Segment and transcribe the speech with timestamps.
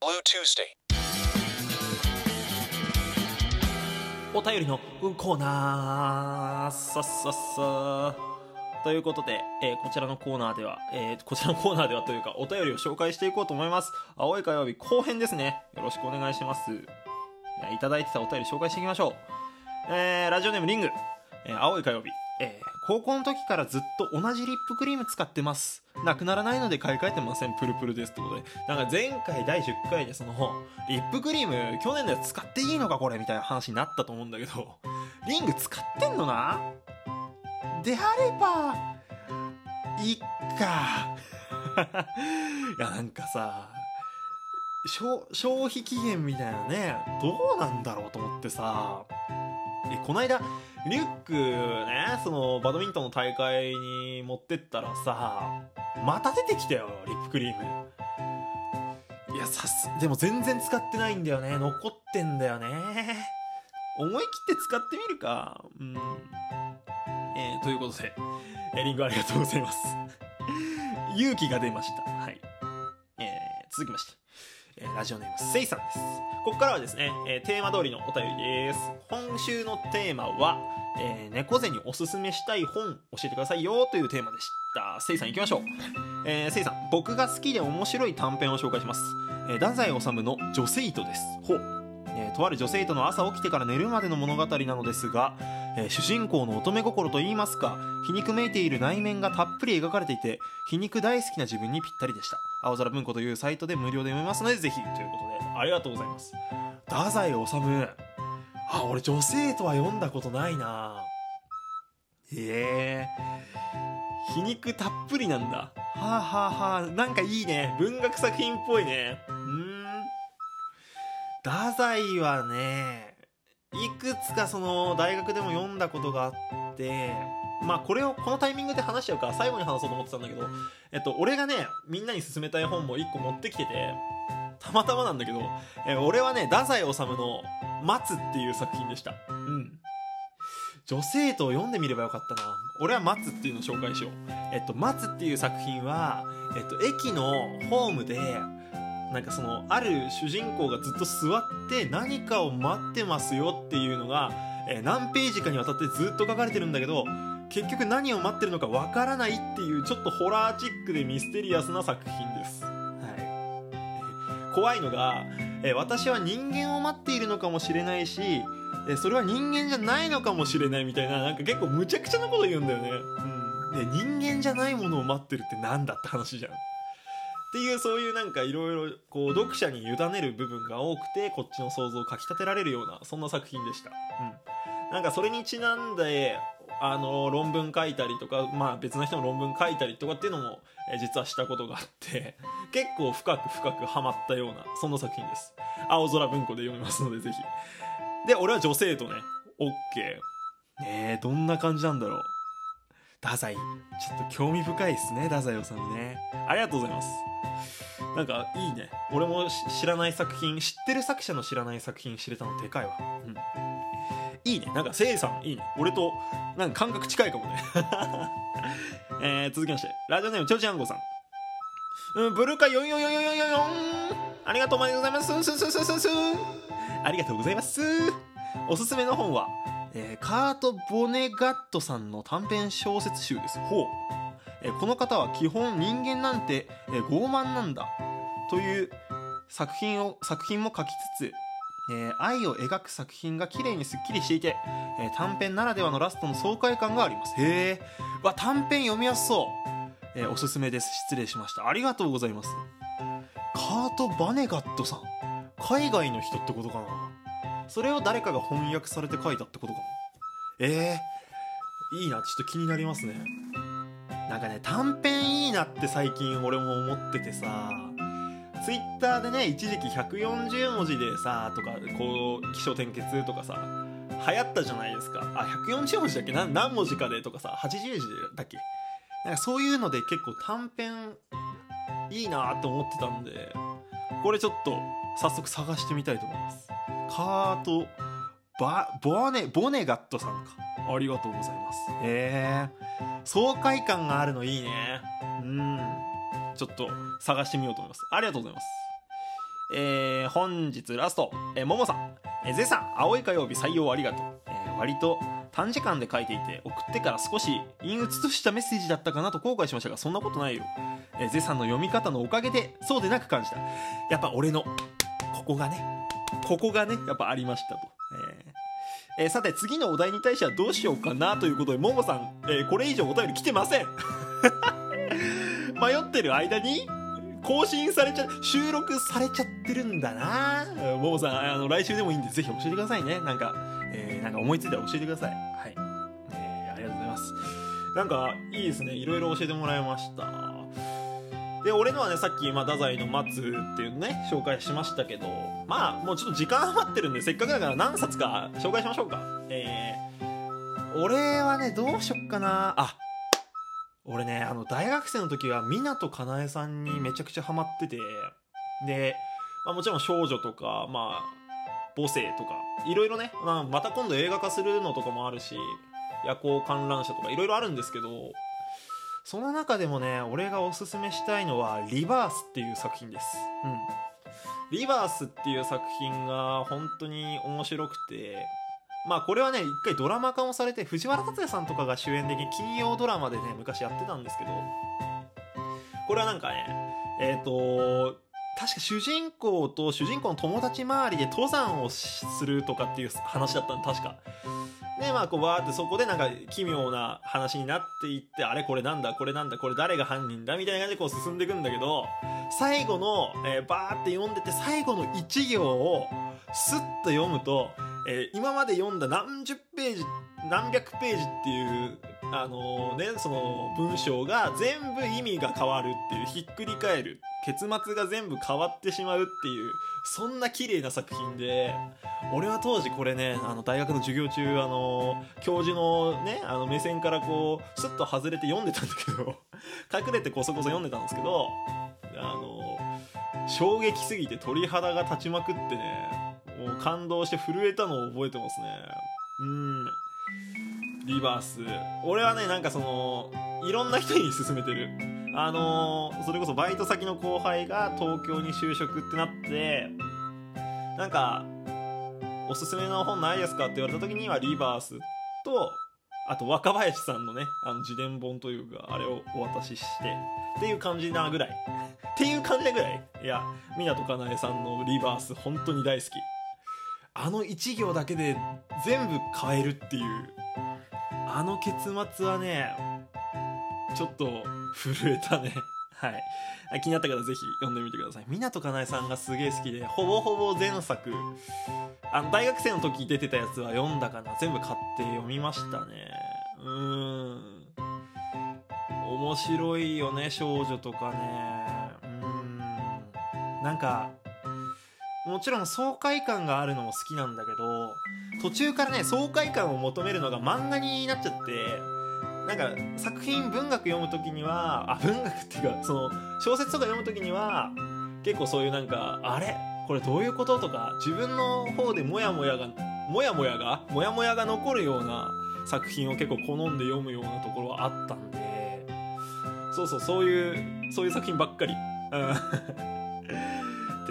[0.00, 0.62] Blue Tuesday.
[4.32, 4.78] お便りの
[5.16, 6.72] コーナー。
[6.72, 8.14] さっさっさ。
[8.84, 13.90] ということで、えーこちらのコーナーでは、えーこちらのコーナーではというかお便りを紹介していこうと思います。
[14.16, 15.62] 青い火曜日後編ですね。
[15.76, 16.70] よろしくお願いします。
[16.70, 16.74] い
[17.62, 19.14] やいただいてたお便り紹介していきましょう。
[19.92, 20.90] えーラジオネームリング、
[21.46, 22.08] えー青い火曜日、
[22.40, 25.82] えー高校の時からずっと同じリップクリーム使ってます。
[26.06, 27.54] なくならないので買い替えてません。
[27.58, 28.44] プルプルですってことで。
[28.66, 30.32] なんか前回第10回でその
[30.88, 34.78] リップクリーム去年のやつ使っていいのかこれみたいな話になったと思うんだけど。
[35.28, 36.62] リング使ってんのな？
[37.84, 38.74] であれば
[40.02, 40.18] いっ
[40.58, 41.14] か。
[42.78, 43.68] いやなんかさ
[44.86, 49.04] 消消費期限みたいなねどうなんだろうと思ってさ。
[49.90, 50.40] えこの間
[50.88, 55.62] リュックねそのバドミントンの大会に持ってったらさ
[56.04, 57.86] また出てきたよリップクリーム。
[59.34, 61.56] いやさすでも全然使ってないんだよね。
[61.58, 62.66] 残ってんだよね。
[63.98, 65.62] 思い切って使ってみるか。
[65.78, 65.96] うん。
[67.36, 68.12] えーということで、
[68.76, 69.78] えリンゴありがとうございます。
[71.16, 72.02] 勇気が出ました。
[72.10, 72.40] はい。
[73.20, 73.28] えー
[73.70, 74.12] 続きまして。
[74.80, 75.98] えーラジオネームせいさんです。
[76.44, 78.78] ここからはですね、えーテーマ通りのお便りです。
[79.10, 80.58] 今週のテーマは、
[81.00, 85.00] えー猫背におすすめしたい本教えてくださいよというテーマでした。
[85.00, 85.60] せいさん行きましょう。
[86.26, 89.00] えーせいさん僕が好きで面白い短編を紹介します、
[89.48, 91.22] えー太宰治の「女性糸」です。
[91.44, 91.60] ほう。
[92.16, 95.34] えーとある女性との朝起きてから寝るまでの物語なのですが、
[95.76, 97.76] えー主人公の乙女心といいますか
[98.06, 102.40] 皮肉めいている内面がたっぷり描かれていて皮肉大好きな自分にぴったりでした。
[102.62, 105.58] 青空文庫というサイトで無料で読めますのでぜひということで。
[105.58, 106.32] ありがとうございます。
[106.86, 107.36] 太宰治。
[108.70, 111.02] あ俺女性とは読んだことないな。
[112.32, 113.08] へえ
[114.34, 115.72] 皮肉たっぷりなんだ。
[115.94, 116.82] はあはあはあ。
[116.82, 117.74] なんかいいね。
[117.78, 119.18] 文学作品っぽいね。
[119.28, 119.78] うん。
[121.42, 123.14] 太宰はね
[123.72, 126.28] いくつかその大学でも読んだことがあ
[126.72, 127.12] って
[127.62, 130.46] まあこれをこのタイミングで話しちゃうから最後に話そうと思ってたんだけど
[130.92, 131.54] えっと俺がね
[131.88, 133.94] みんなに勧めたい本も1個持ってきてて
[134.60, 135.40] たまたまなんだけど、
[135.86, 137.42] え俺はね太宰治の
[137.84, 139.14] 「待つ」っていう作品でした。
[139.28, 139.72] うん。
[140.86, 142.42] 女性と読んでみればよかったな。
[142.80, 144.12] 俺は「待つ」っていうのを紹介しよう。
[144.52, 146.24] えっと「待つ」っていう作品は
[146.56, 148.18] えっと駅のホームで
[149.12, 154.32] なんかそのある主人公がずっと座って何かを待ってますよっていうのが、
[154.68, 157.04] えー何ページかにわたってずっと書かれてるんだけど
[157.50, 162.70] 結局何を待ってるのかわからないっていうちょっとホラーチックでミステリアスな作品です、は
[164.50, 165.24] い、 怖いのが、
[165.62, 168.20] えー私は人間を待っているのかもしれないし、
[168.88, 176.52] えーそれは人間じゃないのかもしれないみたいななんか結構むちゃくちゃなこと言うんだよね、うん、で人間じゃないものを待ってるってなんだって話じゃん。
[176.52, 186.36] っていうそういうなんかいろいろこう読者に委ねる部分が多くてこっちの想像をかきたてられるようなそんな作品でした、うん、なんかそれにちなんで
[186.80, 190.60] あの論文書いたりとか、まあ、別の人の論文書いたりとかっていうのも、
[190.92, 192.36] え実はしたことがあって
[192.72, 195.54] 結構深く深くハマったようなそんな作品です。
[195.88, 198.28] 青空文庫で読めますのでぜひ。
[198.28, 199.10] で俺は女性とね。
[199.60, 202.20] OK ねえどんな感じなんだろう。
[203.20, 203.60] 太宰ちょ
[204.26, 206.16] っと興味深いですね太宰治ね。
[206.46, 207.08] ありがとうございます。
[208.16, 208.88] なんかいいね。
[209.12, 209.48] 俺も
[209.80, 212.92] 知らない作品知ってる作者の知らない作品知れたのでかいわ。
[213.26, 213.34] うん。
[214.44, 214.66] いいね。
[214.74, 215.62] なんかせいさんいいね。
[215.76, 216.12] 俺と
[216.56, 217.62] なんか感覚近いかもね。
[219.22, 219.88] えー、続きまして。
[220.08, 220.98] ラジオネームちょうちあんごさん。
[222.16, 226.08] うん、ブルーカ444444ありがとうございますすすすすす。
[227.04, 227.82] ありがとうございます。
[228.68, 229.46] おすすめの本は、
[229.94, 233.58] えーカート・ボネガットさんの短編小説集です。
[233.58, 233.84] ほう、
[234.62, 237.86] えーこの方は基本人間なんて、えー傲慢なんだ。
[238.50, 238.90] という
[239.50, 240.88] 作品を作品も書き
[241.18, 241.32] つつ、
[241.90, 244.56] えー愛を描く作品が綺麗にすっきりしていて、
[245.00, 247.34] えー短編ならではのラストの爽快感があります。
[247.38, 247.80] へえ
[248.22, 249.46] わ短編読みやすそう。
[250.14, 250.88] えーおすすめです。
[251.08, 251.68] 失礼しました。
[251.68, 252.48] ありがとうございます。
[253.54, 255.00] カート・バネガットさん。
[255.60, 256.86] 海外の人ってことかな。
[257.68, 259.78] それを誰かが翻訳されて書いたってことか。
[259.78, 259.84] も
[260.60, 262.16] えー、いいな。
[262.16, 263.14] ちょっと気になりますね。
[264.30, 267.87] なんかね短編いいなって最近俺も思っててさ。
[268.64, 273.86] ツイッターでね一時期140文字でさとかこう起承転結とかさ
[274.28, 275.20] 流行ったじゃないですか。
[275.36, 276.32] あ140文字だっけ？
[276.32, 278.00] な何文字かでとかさ80字
[278.36, 278.56] だっけ？
[279.24, 281.14] なんかそういうので結構短編
[282.10, 283.52] いいなって思ってたんで
[284.22, 284.78] これちょっと
[285.20, 286.68] 早速探してみたいと思います。
[287.10, 287.86] カート
[288.60, 290.50] バボネボネガットさんか。
[290.90, 291.78] ありがとうございます。
[292.02, 292.68] へえ
[293.24, 294.70] 爽快感があるのいいね。
[295.42, 295.78] うん。
[296.58, 296.90] ちょっと
[297.20, 298.66] 探してみようと思いますありがとうございます
[299.70, 302.16] えー、本日ラスト、えー、ももさん、
[302.46, 304.40] えー、ゼさん、青い火曜日採用ありがとう。
[304.46, 305.18] えー、割と
[305.52, 310.64] 短時間で書いていて、送ってから少し陰鬱としたメッセージだったかなと後悔しましたが、そんなことないよ。
[311.20, 313.56] えー、ゼさんの読み方のおかげで、そうでなく感じた。
[314.10, 314.62] やっぱ俺の、
[315.34, 315.84] ここがね、
[316.46, 317.80] ここがね、やっぱありましたと。
[319.20, 323.86] えーえー、さて、次のお題に対してはどうしようかなということで、ももさん、えー、これ以上お便り来てません。
[325.80, 326.88] 迷ってる間に、
[327.42, 330.66] 更新されちゃ、収録されちゃってるんだな
[330.96, 333.20] ももさん、あの、来週でもいいんで、ぜひ教えてくださいね。
[333.20, 333.54] なんか、
[333.92, 335.30] えー、なんか思いついたら教えてください。
[335.30, 335.74] はい。
[336.32, 337.32] えー、ありがとうございます。
[337.94, 338.92] なんか、いいですね。
[338.92, 340.48] いろいろ教えてもらいました。
[341.64, 345.26] で、俺のはね、さっき、まあ、太宰の松っていうのね、紹介しましたけど、
[345.66, 349.20] まあ、もうちょっと時間余ってるんで、せっかくだから何冊か紹介しましょうか。
[349.48, 352.74] えー、俺はね、どうしよっかな。
[352.76, 352.94] あ、
[354.10, 357.98] 俺ね、あの、大学生の時は、湊かなえさんにめちゃくちゃハマってて、
[358.86, 359.14] で、
[359.66, 361.24] まあ、もちろん少女とか、まあ、
[361.94, 362.54] 母性とか、
[362.86, 365.56] いろいろね、まあ、また今度映画化するのとかもあるし、
[366.24, 368.08] 夜行観覧車とかいろいろあるんですけど、
[369.24, 373.26] その中でもね、俺がおすすめしたいのは、リバースっていう作品です。
[373.64, 374.78] うん。
[374.78, 378.46] リバースっていう作品が本当に面白くて、
[379.08, 384.50] まあこれはね、一回ドラマ化もされて、藤原竜也さんとかが主演で金曜ドラマでね、昔やってたんですけど、
[386.06, 386.66] これはなんかね、
[387.20, 388.16] えっ、ー、と、
[388.58, 394.16] 確か主人公と主人公の友達周りで登山をするとかっていう話だったの、確か。
[395.00, 402.04] で、まあ、こう、わーってそこでなんか奇妙な話になっていって、あれこれなんだこれなんだこれ誰が犯人だみたいな感じでこう進んでいくんだけど、
[402.58, 406.06] 最後の、えー、バーって読んでて最後の1行を
[406.52, 407.70] スッと読むと、
[408.10, 410.02] えー、今まで読んだ何十ページ、
[410.48, 411.98] 何百ページっていう、
[412.32, 417.20] あのー、ね、その文章が全部意味が変わるっていう、ひっくり返る。
[417.44, 419.70] 結末が全部変わってしまうっていう、
[420.04, 421.74] そんな綺麗な作品で、
[422.32, 429.36] 俺は当時これね、あの、大学の授業中、あの、教授のね、あの、目線からこう、スッと外れて読んでたんだけど、
[429.92, 431.46] 隠れてこそこそ読んでたんですけど、
[432.16, 432.78] あの、
[433.48, 436.27] 衝撃すぎて鳥肌が立ちまくってね、
[436.68, 438.66] う感動して震えたのを覚えてますね。
[439.40, 439.86] うん。
[441.06, 441.60] リバース。
[442.04, 443.30] 俺はね、なんかその、
[443.66, 444.88] いろんな人に勧めてる。
[445.34, 449.88] あのー、それこそバイト先の後輩が東京に就職ってなって、
[450.98, 451.44] なんか、
[452.48, 454.94] おすすめの本ないですかって言われた時にはリバース
[455.44, 455.70] と、
[456.28, 460.16] あと若林さんのね、あの自伝本というか、あれをお渡しして、
[460.56, 461.48] っていう感じなぐらい。
[461.48, 463.02] っていう感じなぐらい。
[463.22, 463.42] いや、
[463.78, 466.10] 湊かなえさんのリバース本当に大好き。
[467.14, 468.36] あの1行だけで
[468.84, 470.04] 全部変えるっていう。
[471.30, 472.74] あの結末はね
[473.94, 474.44] ちょっと
[474.74, 475.52] 震えたね。
[475.96, 476.80] はい。
[476.80, 478.24] 気になった方ぜひ読んでみてください。
[478.28, 481.12] 湊かなえさんがすげえ好きでほぼほぼ前作。
[482.12, 484.36] あの大学生の時出てたやつは読んだかな。
[484.40, 486.10] 全部買って読みましたね。
[486.60, 487.58] うーん。
[489.08, 491.16] 面白いよね少女とかね。
[492.02, 492.58] うん。
[493.62, 494.10] なんか
[495.28, 497.96] もちろん爽快感があるのも好きなんだけど
[498.40, 501.52] 途中からね爽快感を求めるのが漫画になっちゃって
[502.46, 506.10] なんか作品文学読む時にはあ文学っていうかその
[506.40, 507.70] 小説とか読む時には
[508.24, 509.54] 結構そういうなんかあれ？
[509.86, 510.58] これどういうこと？
[510.58, 512.68] とか自分の方でモヤモヤが
[513.10, 513.82] モヤモヤが？
[513.90, 515.30] モヤモヤが残るような
[515.66, 518.86] 作品を結構好んで読むようなところはあったんで
[519.74, 521.74] そうそうそういうそういう作品ばっかり。
[522.12, 522.16] う
[522.94, 522.97] ん。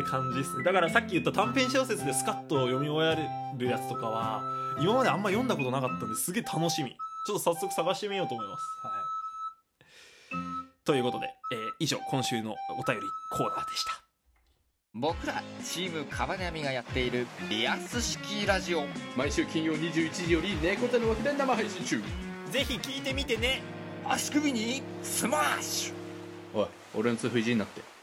[0.00, 0.62] って感じですね。
[0.62, 3.16] だからさっき言った短編小説でスカッと読み終え
[3.58, 4.42] るやつとかは
[4.78, 6.90] 今まであんま読んだことなかったんですげえ楽しみ。
[7.26, 8.62] ちょっと早速探してみようと思います。
[8.82, 8.92] はい。
[10.84, 14.02] ということで、えー、以上今週のお便りコーナーでした。
[14.92, 18.84] 僕らチームカバネアミがやっているリアス式ラジオ。
[19.16, 22.02] 毎週金曜21時より猫背の枠で生配信中。
[22.50, 23.62] ぜひ聞いてみてね。
[24.06, 26.60] 足首にスマッシュ。
[26.60, 27.95] おい俺の痛風いじんなって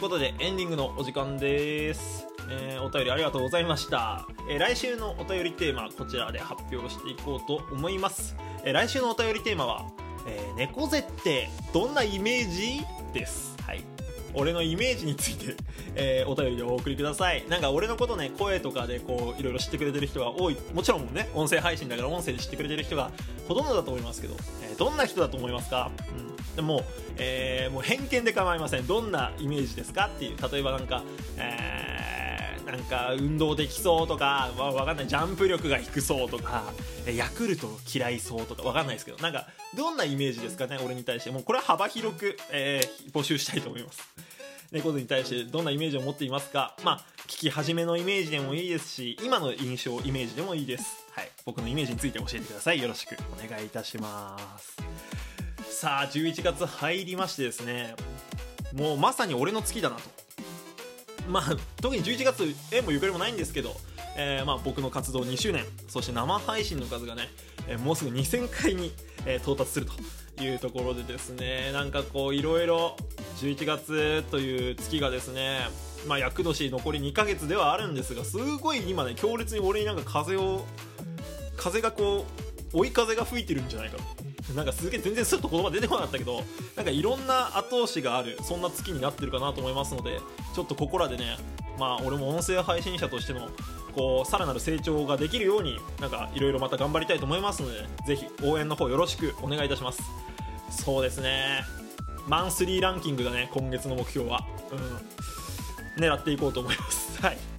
[0.00, 9.84] いうことでエンディングのお時間です、えー、お便りありがとうございました、えー、来週のお便りテーマこちらで発表していこうと思います、えー、来週のお便りテーマは、
[10.26, 12.80] え猫背ってどんなイメージ？
[13.12, 13.54] です。
[13.66, 13.84] はい。
[14.32, 15.56] 俺のイメージについて、
[15.96, 17.46] えー、お便りでお送りください。
[17.48, 20.56] なんか俺のことね、声とかでこう、いろいろ知ってくれてる人が多い。
[20.72, 23.10] もちろんね、音声配信だから音声で知ってくれてる人が
[23.48, 25.90] ほとんどだと思いますけど、えー、どんな人だと思いますか？
[26.16, 26.29] うん。
[26.56, 26.84] でも、
[27.16, 28.86] えー、もう偏見で構いません。
[28.86, 30.36] どんなイメージですかっていう。
[30.52, 31.02] 例えばなんか、
[31.36, 35.08] えなんか運動できそうとかわわかんない。
[35.08, 36.62] ジャンプ力が低そうとか
[37.06, 39.18] ヤクルト嫌いそうとかわかんないですけど。
[39.18, 41.30] なんかどんなイメージですかね俺に対して。
[41.30, 44.08] もうこれは幅広く、えー募集したいと思います。
[44.70, 46.76] 猫背に対してどんなイメージを持っていますか。
[46.84, 51.04] まあ聞き始めのイメージでもいいですし今の印象イメージでもいいです。
[51.12, 51.30] はい。
[51.44, 52.80] 僕のイメージについて教えてください。
[52.80, 54.76] よろしくお願いいたします。
[55.70, 57.94] さあ11月入りましてですね
[58.74, 60.02] もうまさに俺の月だなと。
[61.28, 63.74] まあ特に11月縁もゆかりもないんですけど、
[64.16, 67.28] えーまあ、僕の活動2周年そして生配信の数がね、
[67.68, 68.92] えーもうすぐ2000回に、
[69.26, 69.86] えー到達する
[70.36, 72.96] というところでですねなんかこういろいろ
[73.38, 75.60] 11月という月がですね
[76.08, 80.64] まあ厄年残り2ヶ月ではあるんですがすごい今ね強烈に俺になんか風を
[81.56, 82.26] 風がこ
[82.72, 84.19] う追い風が吹いてるんじゃないかと。
[84.54, 86.42] なんかすげえ全然スッと言葉出てこなかったけど
[86.76, 90.20] なんかいろんな後押しがあるそんな月になってるかなと思いますので
[90.54, 91.36] ちょっとここらでね
[91.78, 93.48] まあ俺も音声配信者としての
[93.94, 100.02] こうさらなる成長ができるようになんかいろいろまた頑張りたいと思いますのでぜひ応援の方よろしくお願いいたします。
[100.70, 101.64] そうですね。
[102.28, 104.46] マンスリーランキングだね今月の目標は。
[104.70, 106.02] うん。
[106.02, 107.20] 狙っていこうと思います。
[107.20, 107.49] はい。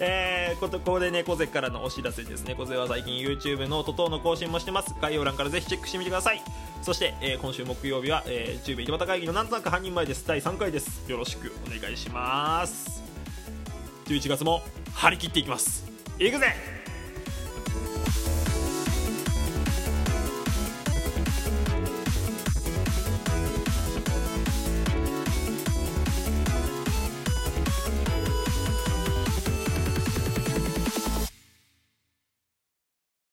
[0.00, 2.50] えー、こここで猫背からのお知らせですね。
[2.50, 4.94] 猫背は最近 YouTube ノート等の更新もしてます。
[5.00, 6.42] 概要欄からぜひチェックしてみてください。
[6.82, 10.26] そして、えー今週木曜日は、えー、中部井戸端会議のなんとなく半人前です。
[10.26, 11.10] 第3回です。
[11.10, 13.02] よろしくお願いします。
[14.06, 14.62] 11月も
[14.94, 15.84] 張り切っていきます。
[16.18, 16.77] いくぜ